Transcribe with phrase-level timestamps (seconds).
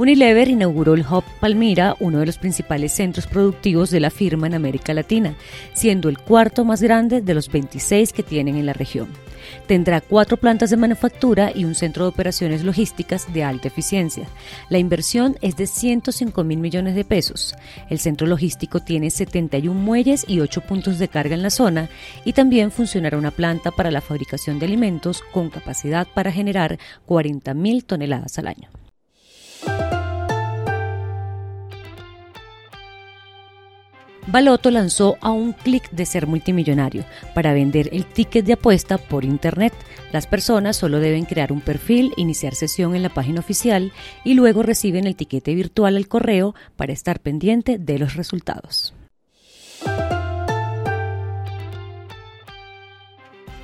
[0.00, 4.54] Unilever inauguró el Hub Palmira, uno de los principales centros productivos de la firma en
[4.54, 5.34] América Latina,
[5.74, 9.08] siendo el cuarto más grande de los 26 que tienen en la región.
[9.66, 14.26] Tendrá cuatro plantas de manufactura y un centro de operaciones logísticas de alta eficiencia.
[14.70, 17.54] La inversión es de 105 mil millones de pesos.
[17.90, 21.90] El centro logístico tiene 71 muelles y 8 puntos de carga en la zona
[22.24, 27.52] y también funcionará una planta para la fabricación de alimentos con capacidad para generar 40
[27.52, 28.79] mil toneladas al año.
[34.30, 39.24] Baloto lanzó a un clic de ser multimillonario para vender el ticket de apuesta por
[39.24, 39.72] internet.
[40.12, 43.92] Las personas solo deben crear un perfil, iniciar sesión en la página oficial
[44.22, 48.94] y luego reciben el tiquete virtual al correo para estar pendiente de los resultados.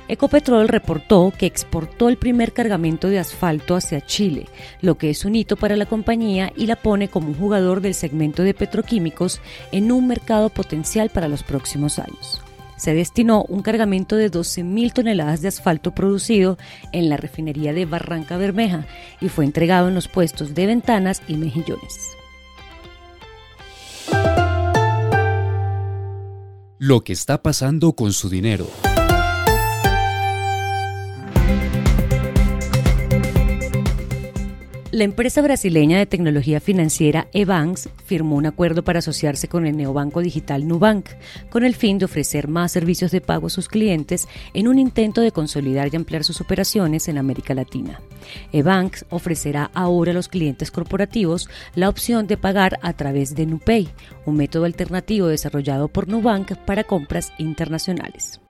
[0.09, 4.45] Ecopetrol reportó que exportó el primer cargamento de asfalto hacia Chile,
[4.81, 7.93] lo que es un hito para la compañía y la pone como un jugador del
[7.93, 9.41] segmento de petroquímicos
[9.71, 12.41] en un mercado potencial para los próximos años.
[12.77, 16.57] Se destinó un cargamento de 12.000 toneladas de asfalto producido
[16.93, 18.85] en la refinería de Barranca Bermeja
[19.19, 22.15] y fue entregado en los puestos de Ventanas y Mejillones.
[26.77, 28.67] Lo que está pasando con su dinero.
[34.97, 40.21] La empresa brasileña de tecnología financiera Ebanks firmó un acuerdo para asociarse con el neobanco
[40.21, 41.09] digital Nubank,
[41.51, 45.21] con el fin de ofrecer más servicios de pago a sus clientes en un intento
[45.21, 48.01] de consolidar y ampliar sus operaciones en América Latina.
[48.51, 53.89] Ebanks ofrecerá ahora a los clientes corporativos la opción de pagar a través de NuPay,
[54.25, 58.41] un método alternativo desarrollado por Nubank para compras internacionales.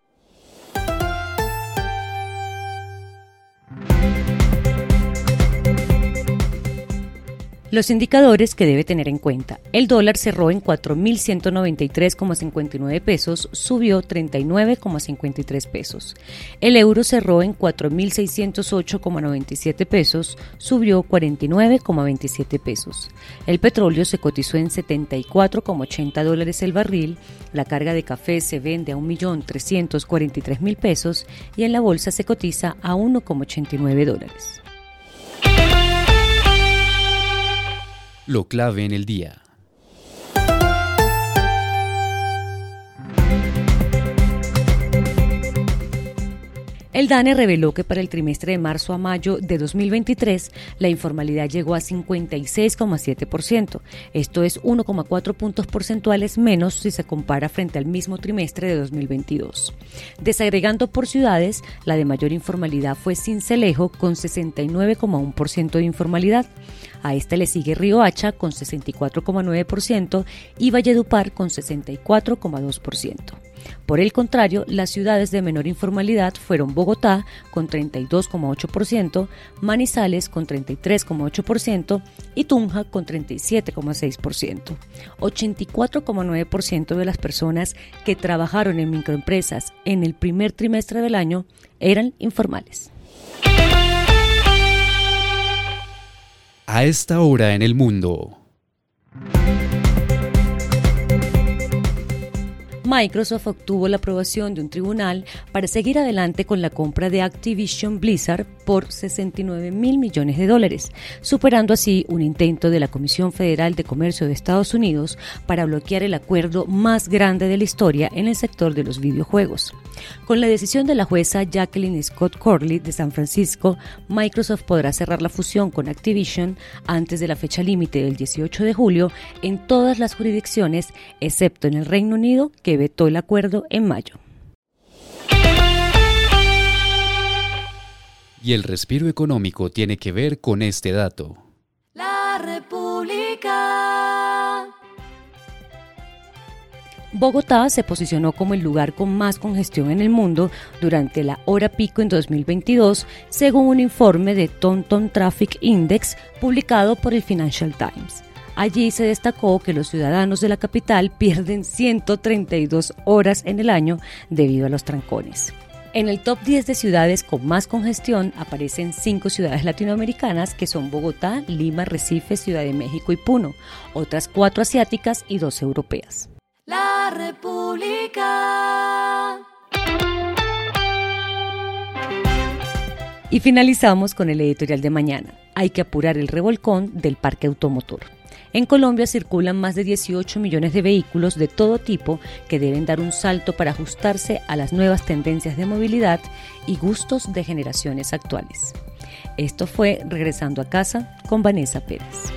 [7.70, 9.60] Los indicadores que debe tener en cuenta.
[9.74, 16.16] El dólar cerró en 4.193,59 pesos, subió 39,53 pesos.
[16.62, 23.10] El euro cerró en 4.608,97 pesos, subió 49,27 pesos.
[23.46, 27.18] El petróleo se cotizó en 74,80 dólares el barril.
[27.52, 31.26] La carga de café se vende a 1.343.000 pesos
[31.58, 34.62] y en la bolsa se cotiza a 1,89 dólares.
[38.28, 39.47] Lo clave en el día.
[46.98, 51.48] El DANE reveló que para el trimestre de marzo a mayo de 2023 la informalidad
[51.48, 53.82] llegó a 56,7%.
[54.14, 59.76] Esto es 1,4 puntos porcentuales menos si se compara frente al mismo trimestre de 2022.
[60.20, 66.48] Desagregando por ciudades, la de mayor informalidad fue Cincelejo con 69,1% de informalidad.
[67.04, 70.26] A esta le sigue Riohacha con 64,9%
[70.58, 73.47] y Valledupar con 64,2%.
[73.86, 79.28] Por el contrario, las ciudades de menor informalidad fueron Bogotá con 32,8%,
[79.62, 82.02] Manizales con 33,8%
[82.36, 84.78] y Tunja con 37,6%.
[85.20, 87.76] 84,9% de las personas
[88.06, 91.46] que trabajaron en microempresas en el primer trimestre del año
[91.80, 92.92] eran informales.
[96.66, 98.37] A esta hora en el mundo.
[102.88, 108.00] Microsoft obtuvo la aprobación de un tribunal para seguir adelante con la compra de Activision
[108.00, 110.92] Blizzard por 69 mil millones de dólares,
[111.22, 116.04] superando así un intento de la Comisión Federal de Comercio de Estados Unidos para bloquear
[116.04, 119.74] el acuerdo más grande de la historia en el sector de los videojuegos.
[120.26, 123.78] Con la decisión de la jueza Jacqueline Scott Corley de San Francisco,
[124.10, 128.74] Microsoft podrá cerrar la fusión con Activision antes de la fecha límite del 18 de
[128.74, 130.90] julio en todas las jurisdicciones,
[131.22, 134.16] excepto en el Reino Unido, que vetó el acuerdo en mayo.
[138.48, 141.36] Y el respiro económico tiene que ver con este dato.
[141.94, 143.54] La República.
[147.12, 150.50] Bogotá se posicionó como el lugar con más congestión en el mundo
[150.80, 157.14] durante la hora pico en 2022, según un informe de TomTom Traffic Index publicado por
[157.14, 158.24] el Financial Times.
[158.56, 164.00] Allí se destacó que los ciudadanos de la capital pierden 132 horas en el año
[164.30, 165.54] debido a los trancones.
[165.98, 170.92] En el top 10 de ciudades con más congestión aparecen cinco ciudades latinoamericanas que son
[170.92, 173.56] Bogotá, Lima, Recife, Ciudad de México y Puno,
[173.96, 176.30] otras cuatro asiáticas y dos europeas.
[176.68, 178.20] La República.
[183.32, 185.34] Y finalizamos con el editorial de mañana.
[185.56, 188.17] Hay que apurar el revolcón del parque automotor.
[188.58, 192.20] En Colombia circulan más de 18 millones de vehículos de todo tipo
[192.50, 196.20] que deben dar un salto para ajustarse a las nuevas tendencias de movilidad
[196.66, 198.74] y gustos de generaciones actuales.
[199.38, 202.34] Esto fue Regresando a casa con Vanessa Pérez.